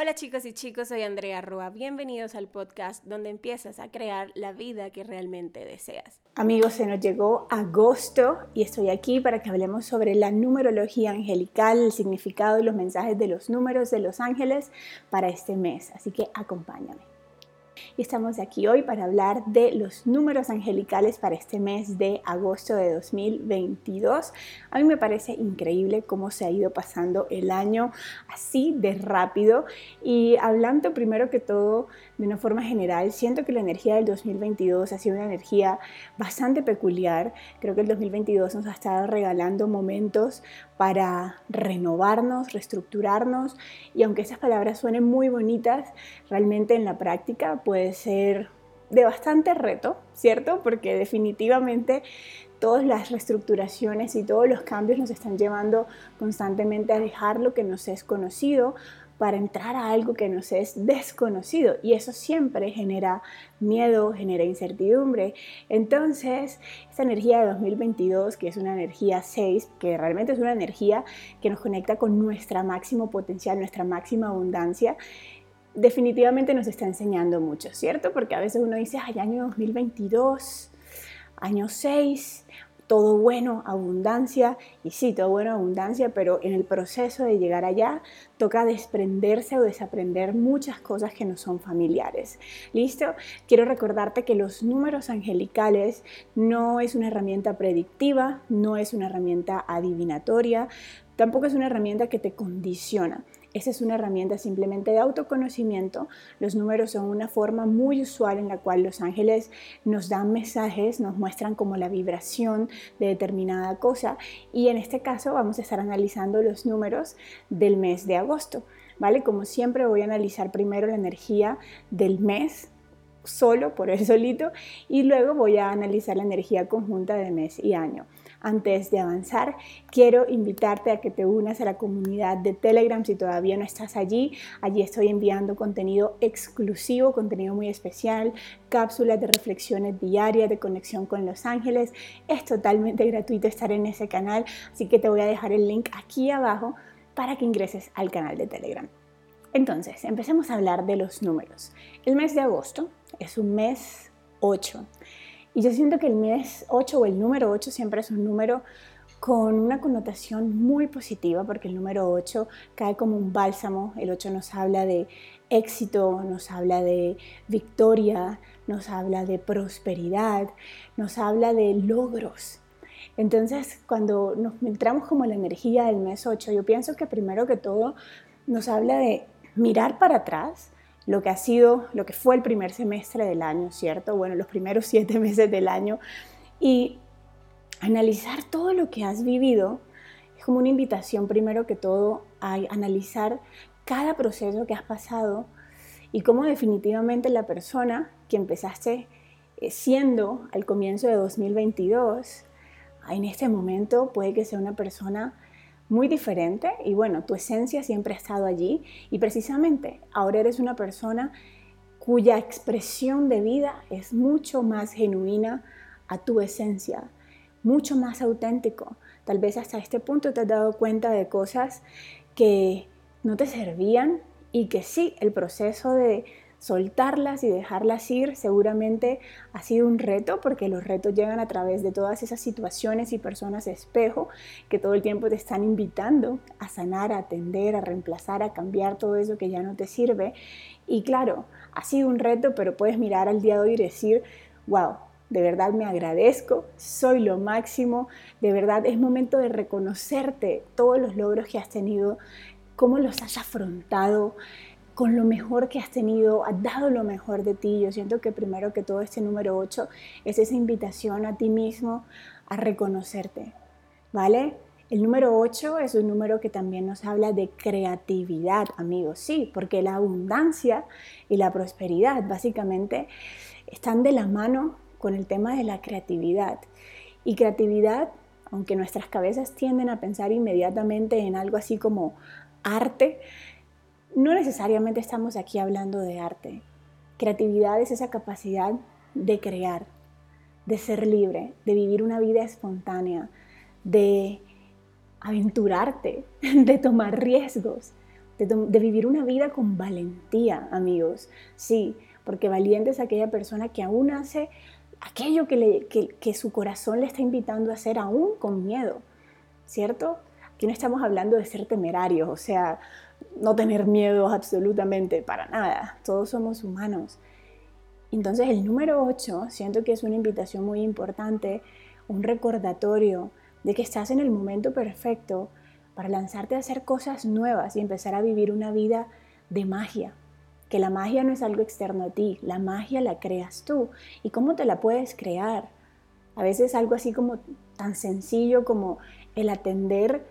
[0.00, 1.70] Hola chicos y chicos, soy Andrea Roa.
[1.70, 6.20] Bienvenidos al podcast donde empiezas a crear la vida que realmente deseas.
[6.36, 11.78] Amigos, se nos llegó agosto y estoy aquí para que hablemos sobre la numerología angelical,
[11.78, 14.70] el significado y los mensajes de los números de los ángeles
[15.10, 15.90] para este mes.
[15.96, 17.17] Así que acompáñame
[17.98, 22.76] y estamos aquí hoy para hablar de los números angelicales para este mes de agosto
[22.76, 24.32] de 2022.
[24.70, 27.90] A mí me parece increíble cómo se ha ido pasando el año
[28.32, 29.64] así de rápido
[30.00, 31.88] y hablando primero que todo
[32.18, 35.80] de una forma general, siento que la energía del 2022 ha sido una energía
[36.18, 37.34] bastante peculiar.
[37.60, 40.44] Creo que el 2022 nos ha estado regalando momentos
[40.76, 43.56] para renovarnos, reestructurarnos
[43.94, 45.92] y aunque esas palabras suenen muy bonitas,
[46.30, 48.48] realmente en la práctica puede ser
[48.90, 50.60] de bastante reto, ¿cierto?
[50.62, 52.02] Porque definitivamente
[52.58, 55.86] todas las reestructuraciones y todos los cambios nos están llevando
[56.18, 58.74] constantemente a dejar lo que nos es conocido,
[59.18, 63.22] para entrar a algo que nos es desconocido y eso siempre genera
[63.58, 65.34] miedo, genera incertidumbre.
[65.68, 71.04] Entonces, esta energía de 2022, que es una energía 6, que realmente es una energía
[71.42, 74.96] que nos conecta con nuestra máximo potencial, nuestra máxima abundancia,
[75.80, 78.12] definitivamente nos está enseñando mucho, ¿cierto?
[78.12, 80.70] Porque a veces uno dice, ay, año 2022,
[81.36, 82.44] año 6,
[82.88, 88.02] todo bueno, abundancia, y sí, todo bueno, abundancia, pero en el proceso de llegar allá
[88.38, 92.40] toca desprenderse o desaprender muchas cosas que no son familiares.
[92.72, 93.14] ¿Listo?
[93.46, 96.02] Quiero recordarte que los números angelicales
[96.34, 100.68] no es una herramienta predictiva, no es una herramienta adivinatoria,
[101.14, 103.22] tampoco es una herramienta que te condiciona.
[103.54, 106.06] Esa es una herramienta simplemente de autoconocimiento.
[106.38, 109.50] Los números son una forma muy usual en la cual los ángeles
[109.84, 112.68] nos dan mensajes, nos muestran como la vibración
[112.98, 114.18] de determinada cosa.
[114.52, 117.16] Y en este caso vamos a estar analizando los números
[117.48, 118.64] del mes de agosto.
[118.98, 119.22] ¿Vale?
[119.22, 121.58] Como siempre voy a analizar primero la energía
[121.90, 122.68] del mes
[123.24, 124.50] solo, por el solito,
[124.88, 128.06] y luego voy a analizar la energía conjunta de mes y año.
[128.40, 129.56] Antes de avanzar,
[129.90, 133.96] quiero invitarte a que te unas a la comunidad de Telegram si todavía no estás
[133.96, 134.32] allí.
[134.60, 138.32] Allí estoy enviando contenido exclusivo, contenido muy especial,
[138.68, 141.92] cápsulas de reflexiones diarias de conexión con los ángeles.
[142.28, 145.88] Es totalmente gratuito estar en ese canal, así que te voy a dejar el link
[145.92, 146.76] aquí abajo
[147.14, 148.88] para que ingreses al canal de Telegram.
[149.52, 151.72] Entonces, empecemos a hablar de los números.
[152.04, 152.88] El mes de agosto
[153.18, 154.86] es un mes 8
[155.54, 158.62] y yo siento que el mes 8 o el número 8 siempre es un número
[159.20, 163.92] con una connotación muy positiva, porque el número 8 cae como un bálsamo.
[163.96, 165.08] El 8 nos habla de
[165.50, 167.16] éxito, nos habla de
[167.48, 170.48] victoria, nos habla de prosperidad,
[170.96, 172.60] nos habla de logros.
[173.16, 177.56] Entonces, cuando nos entramos como la energía del mes 8, yo pienso que primero que
[177.56, 177.96] todo
[178.46, 179.26] nos habla de
[179.56, 180.70] mirar para atrás,
[181.08, 184.14] lo que ha sido, lo que fue el primer semestre del año, ¿cierto?
[184.14, 185.98] Bueno, los primeros siete meses del año
[186.60, 186.98] y
[187.80, 189.80] analizar todo lo que has vivido
[190.36, 193.40] es como una invitación primero que todo a analizar
[193.86, 195.46] cada proceso que has pasado
[196.12, 199.06] y cómo definitivamente la persona que empezaste
[199.56, 202.44] eh, siendo al comienzo de 2022,
[203.08, 205.32] en este momento puede que sea una persona
[205.88, 210.76] muy diferente y bueno, tu esencia siempre ha estado allí y precisamente ahora eres una
[210.76, 211.32] persona
[211.98, 215.64] cuya expresión de vida es mucho más genuina
[216.08, 217.04] a tu esencia,
[217.62, 218.96] mucho más auténtico.
[219.24, 221.82] Tal vez hasta este punto te has dado cuenta de cosas
[222.34, 222.86] que
[223.22, 224.20] no te servían
[224.52, 226.24] y que sí, el proceso de
[226.58, 229.20] soltarlas y dejarlas ir seguramente
[229.52, 233.18] ha sido un reto porque los retos llegan a través de todas esas situaciones y
[233.18, 234.28] personas espejo
[234.68, 238.98] que todo el tiempo te están invitando a sanar, a atender, a reemplazar, a cambiar
[238.98, 240.34] todo eso que ya no te sirve.
[240.86, 244.22] Y claro, ha sido un reto, pero puedes mirar al día de hoy y decir,
[244.66, 244.96] wow,
[245.30, 248.08] de verdad me agradezco, soy lo máximo,
[248.40, 252.18] de verdad es momento de reconocerte todos los logros que has tenido,
[252.76, 254.36] cómo los has afrontado,
[254.98, 257.78] con lo mejor que has tenido, has dado lo mejor de ti.
[257.78, 259.88] Yo siento que primero que todo este número 8
[260.24, 262.04] es esa invitación a ti mismo
[262.48, 263.52] a reconocerte,
[264.12, 264.54] ¿vale?
[264.90, 269.82] El número 8 es un número que también nos habla de creatividad, amigos, sí, porque
[269.82, 270.84] la abundancia
[271.28, 273.06] y la prosperidad básicamente
[273.68, 276.58] están de la mano con el tema de la creatividad.
[277.24, 278.08] Y creatividad,
[278.50, 282.14] aunque nuestras cabezas tienden a pensar inmediatamente en algo así como
[282.64, 283.20] arte,
[284.14, 286.62] no necesariamente estamos aquí hablando de arte.
[287.18, 288.72] Creatividad es esa capacidad
[289.14, 289.86] de crear,
[290.66, 293.28] de ser libre, de vivir una vida espontánea,
[293.84, 294.40] de
[295.20, 297.92] aventurarte, de tomar riesgos,
[298.38, 301.28] de, vivir una vida con valentía, amigos.
[301.56, 304.48] Sí, porque valiente es aquella persona que aún hace
[305.00, 309.00] aquello que, su corazón le está invitando a hacer aún con miedo,
[309.66, 310.18] ¿cierto?
[310.58, 312.80] Aquí no estamos hablando de ser temerarios, o sea,
[313.40, 315.98] no tener miedo absolutamente para nada.
[316.04, 317.20] Todos somos humanos.
[318.10, 321.62] Entonces el número 8 siento que es una invitación muy importante,
[322.08, 323.30] un recordatorio
[323.62, 325.48] de que estás en el momento perfecto
[325.94, 329.06] para lanzarte a hacer cosas nuevas y empezar a vivir una vida
[329.50, 330.12] de magia.
[330.68, 333.90] Que la magia no es algo externo a ti, la magia la creas tú.
[334.24, 335.68] ¿Y cómo te la puedes crear?
[336.34, 337.38] A veces algo así como
[337.76, 338.98] tan sencillo como
[339.36, 340.26] el atender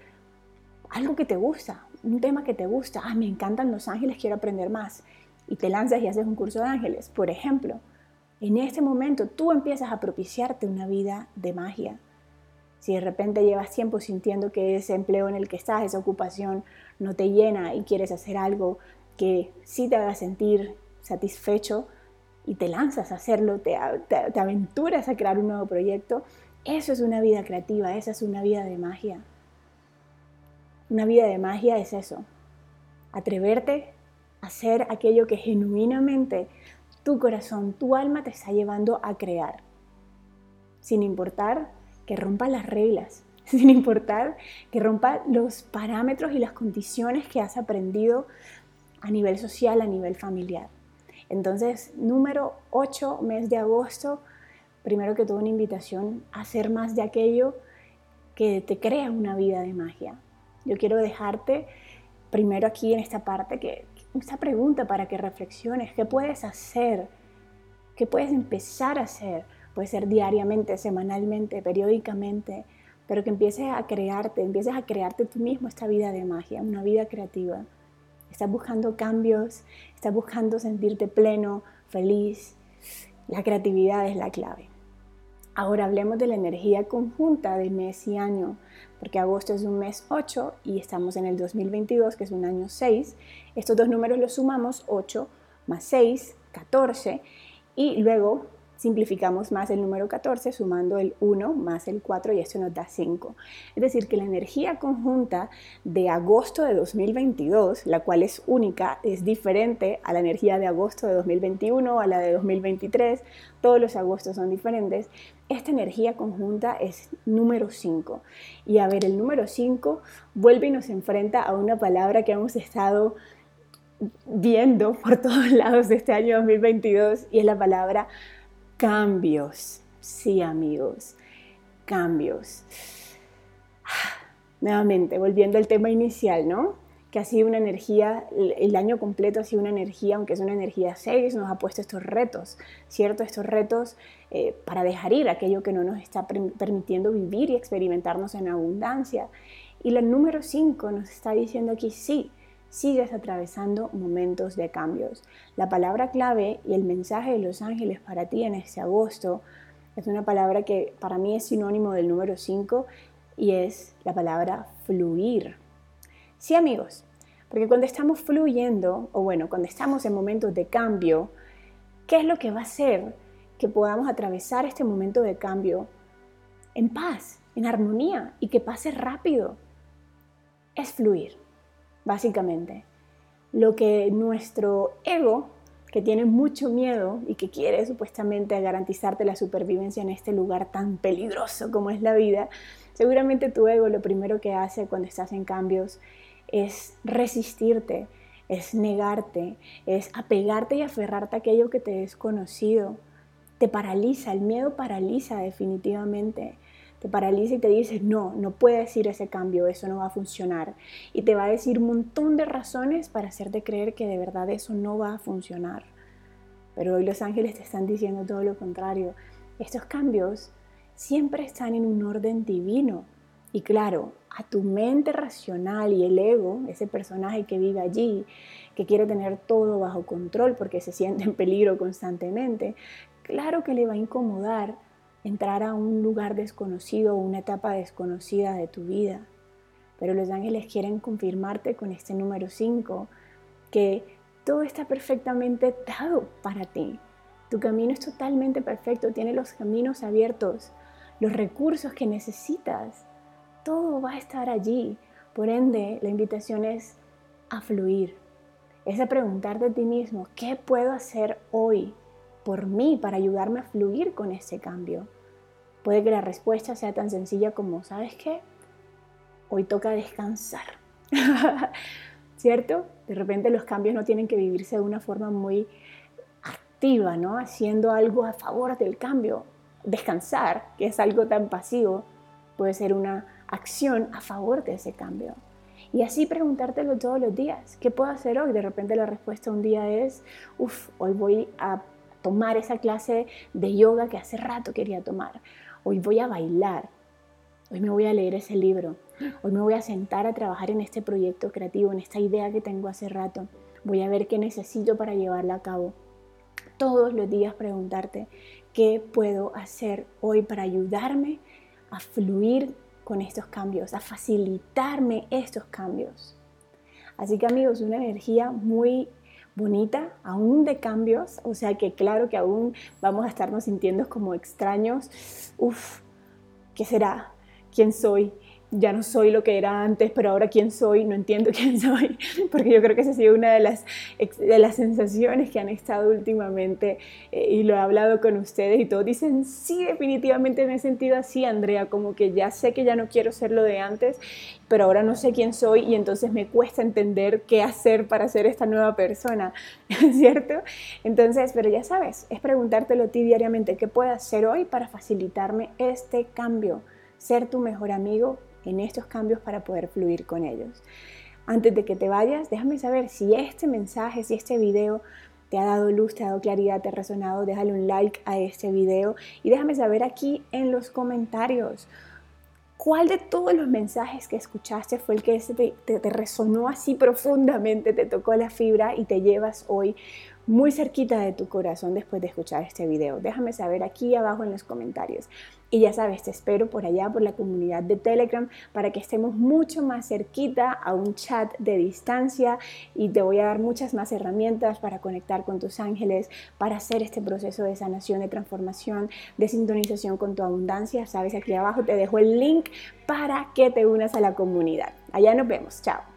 [0.89, 3.01] algo que te gusta, un tema que te gusta.
[3.03, 5.03] Ah, me encantan los ángeles, quiero aprender más.
[5.47, 7.09] Y te lanzas y haces un curso de ángeles.
[7.09, 7.79] Por ejemplo,
[8.41, 11.99] en este momento tú empiezas a propiciarte una vida de magia.
[12.79, 16.63] Si de repente llevas tiempo sintiendo que ese empleo en el que estás, esa ocupación,
[16.99, 18.77] no te llena y quieres hacer algo
[19.17, 21.87] que sí te haga sentir satisfecho
[22.45, 26.23] y te lanzas a hacerlo, te, te aventuras a crear un nuevo proyecto,
[26.63, 29.19] eso es una vida creativa, esa es una vida de magia.
[30.89, 32.23] Una vida de magia es eso,
[33.11, 33.93] atreverte
[34.39, 36.47] a hacer aquello que genuinamente
[37.03, 39.57] tu corazón, tu alma te está llevando a crear,
[40.79, 41.71] sin importar
[42.05, 44.37] que rompa las reglas, sin importar
[44.71, 48.25] que rompa los parámetros y las condiciones que has aprendido
[49.01, 50.69] a nivel social, a nivel familiar.
[51.27, 54.21] Entonces, número 8, mes de agosto,
[54.83, 57.55] primero que todo una invitación a hacer más de aquello
[58.35, 60.15] que te crea una vida de magia.
[60.67, 61.65] Yo quiero dejarte
[62.29, 63.85] primero aquí en esta parte que
[64.19, 67.07] esta pregunta para que reflexiones, ¿qué puedes hacer?
[67.95, 69.45] ¿Qué puedes empezar a hacer
[69.77, 72.65] puede ser diariamente, semanalmente, periódicamente,
[73.07, 76.81] pero que empieces a crearte, empieces a crearte tú mismo esta vida de magia, una
[76.81, 77.63] vida creativa.
[78.31, 79.61] Estás buscando cambios,
[79.93, 82.55] estás buscando sentirte pleno, feliz.
[83.27, 84.67] La creatividad es la clave.
[85.57, 88.57] Ahora hablemos de la energía conjunta de mes y año,
[88.99, 92.69] porque agosto es un mes 8 y estamos en el 2022, que es un año
[92.69, 93.15] 6.
[93.55, 95.27] Estos dos números los sumamos, 8
[95.65, 97.23] más 6, 14,
[97.75, 98.45] y luego
[98.77, 102.85] simplificamos más el número 14 sumando el 1 más el 4 y esto nos da
[102.87, 103.35] 5.
[103.75, 105.49] Es decir, que la energía conjunta
[105.83, 111.07] de agosto de 2022, la cual es única, es diferente a la energía de agosto
[111.07, 113.21] de 2021, a la de 2023,
[113.61, 115.09] todos los agostos son diferentes.
[115.49, 118.21] Esta energía conjunta es número 5.
[118.65, 120.01] Y a ver, el número 5
[120.35, 123.15] vuelve y nos enfrenta a una palabra que hemos estado
[124.25, 128.07] viendo por todos lados de este año 2022 y es la palabra
[128.77, 131.15] Cambios, sí amigos,
[131.85, 132.61] cambios.
[134.61, 136.75] Nuevamente, volviendo al tema inicial, ¿no?
[137.09, 140.53] Que ha sido una energía, el año completo ha sido una energía, aunque es una
[140.53, 143.23] energía 6, nos ha puesto estos retos, ¿cierto?
[143.23, 143.97] Estos retos
[144.29, 149.27] eh, para dejar ir aquello que no nos está permitiendo vivir y experimentarnos en abundancia.
[149.81, 152.29] Y la número 5 nos está diciendo aquí, sí,
[152.69, 155.23] sigues atravesando momentos de cambios.
[155.55, 159.41] La palabra clave y el mensaje de los ángeles para ti en este agosto
[159.95, 162.85] es una palabra que para mí es sinónimo del número 5
[163.35, 165.55] y es la palabra fluir.
[166.37, 167.03] Sí amigos,
[167.49, 171.29] porque cuando estamos fluyendo, o bueno, cuando estamos en momentos de cambio,
[172.05, 173.15] ¿qué es lo que va a hacer
[173.57, 175.87] que podamos atravesar este momento de cambio
[176.75, 179.55] en paz, en armonía y que pase rápido?
[180.75, 181.46] Es fluir
[182.07, 182.85] básicamente.
[183.51, 185.49] Lo que nuestro ego,
[185.91, 190.97] que tiene mucho miedo y que quiere supuestamente garantizarte la supervivencia en este lugar tan
[190.97, 192.49] peligroso como es la vida,
[192.93, 195.99] seguramente tu ego lo primero que hace cuando estás en cambios
[196.47, 198.07] es resistirte,
[198.47, 202.95] es negarte, es apegarte y aferrarte a aquello que te es conocido.
[203.57, 206.55] Te paraliza, el miedo paraliza definitivamente
[206.99, 210.09] te paraliza y te dices, no, no puedes ir ese cambio, eso no va a
[210.09, 210.75] funcionar.
[211.13, 214.49] Y te va a decir un montón de razones para hacerte creer que de verdad
[214.49, 215.83] eso no va a funcionar.
[216.75, 219.13] Pero hoy los ángeles te están diciendo todo lo contrario.
[219.59, 220.51] Estos cambios
[220.95, 223.05] siempre están en un orden divino.
[223.53, 228.25] Y claro, a tu mente racional y el ego, ese personaje que vive allí,
[228.75, 232.75] que quiere tener todo bajo control porque se siente en peligro constantemente,
[233.23, 234.75] claro que le va a incomodar
[235.23, 239.27] entrar a un lugar desconocido o una etapa desconocida de tu vida.
[239.99, 243.07] Pero los ángeles quieren confirmarte con este número 5
[243.71, 244.03] que
[244.45, 246.99] todo está perfectamente dado para ti.
[247.49, 250.71] Tu camino es totalmente perfecto, tiene los caminos abiertos,
[251.19, 253.05] los recursos que necesitas.
[253.63, 254.97] Todo va a estar allí.
[255.33, 256.95] Por ende, la invitación es
[257.49, 258.15] a fluir.
[258.85, 261.93] Es a preguntarte a ti mismo, ¿qué puedo hacer hoy
[262.47, 265.05] por mí para ayudarme a fluir con ese cambio?
[265.83, 268.39] Puede que la respuesta sea tan sencilla como, ¿sabes qué?
[269.49, 270.63] Hoy toca descansar.
[272.37, 272.85] ¿Cierto?
[273.05, 275.67] De repente los cambios no tienen que vivirse de una forma muy
[276.41, 277.37] activa, ¿no?
[277.37, 279.43] Haciendo algo a favor del cambio.
[279.83, 282.05] Descansar, que es algo tan pasivo,
[282.55, 285.35] puede ser una acción a favor de ese cambio.
[285.91, 287.75] Y así preguntártelo todos los días.
[287.81, 288.53] ¿Qué puedo hacer hoy?
[288.53, 290.23] De repente la respuesta un día es,
[290.57, 291.81] uff, hoy voy a
[292.27, 295.39] tomar esa clase de yoga que hace rato quería tomar.
[295.85, 296.89] Hoy voy a bailar.
[297.71, 298.97] Hoy me voy a leer ese libro.
[299.43, 302.59] Hoy me voy a sentar a trabajar en este proyecto creativo, en esta idea que
[302.59, 303.47] tengo hace rato.
[303.85, 305.93] Voy a ver qué necesito para llevarla a cabo.
[306.77, 308.27] Todos los días preguntarte
[308.73, 311.39] qué puedo hacer hoy para ayudarme
[311.91, 316.37] a fluir con estos cambios, a facilitarme estos cambios.
[317.15, 319.07] Así que amigos, una energía muy
[319.57, 324.35] bonita, aún de cambios, o sea que claro que aún vamos a estarnos sintiendo como
[324.35, 325.09] extraños.
[325.57, 326.01] Uf,
[326.75, 327.31] ¿qué será?
[327.73, 328.31] ¿Quién soy?
[328.71, 332.17] Ya no soy lo que era antes, pero ahora quién soy, no entiendo quién soy,
[332.51, 333.85] porque yo creo que esa ha sido una de las,
[334.37, 336.97] de las sensaciones que han estado últimamente
[337.31, 341.15] eh, y lo he hablado con ustedes y todos dicen, sí, definitivamente me he sentido
[341.15, 344.19] así, Andrea, como que ya sé que ya no quiero ser lo de antes,
[344.67, 348.45] pero ahora no sé quién soy y entonces me cuesta entender qué hacer para ser
[348.45, 349.53] esta nueva persona,
[350.13, 350.55] ¿cierto?
[351.05, 355.69] Entonces, pero ya sabes, es preguntártelo a ti diariamente, ¿qué puedo hacer hoy para facilitarme
[355.77, 356.81] este cambio?
[357.17, 358.37] Ser tu mejor amigo
[358.69, 360.83] en estos cambios para poder fluir con ellos.
[361.45, 365.01] Antes de que te vayas, déjame saber si este mensaje, si este video
[365.49, 368.37] te ha dado luz, te ha dado claridad, te ha resonado, déjale un like a
[368.37, 371.87] este video y déjame saber aquí en los comentarios
[372.77, 377.93] cuál de todos los mensajes que escuchaste fue el que te, te, resonó así profundamente,
[377.93, 379.95] te tocó la fibra y te llevas hoy
[380.45, 383.19] muy cerquita de tu corazón después de escuchar este video.
[383.19, 385.27] Déjame saber aquí abajo en los comentarios.
[385.69, 389.35] Y ya sabes, te espero por allá, por la comunidad de Telegram, para que estemos
[389.35, 392.57] mucho más cerquita a un chat de distancia
[392.95, 397.03] y te voy a dar muchas más herramientas para conectar con tus ángeles, para hacer
[397.03, 401.05] este proceso de sanación, de transformación, de sintonización con tu abundancia.
[401.05, 402.69] Sabes, aquí abajo te dejo el link
[403.05, 404.93] para que te unas a la comunidad.
[405.11, 405.81] Allá nos vemos.
[405.81, 406.16] Chao.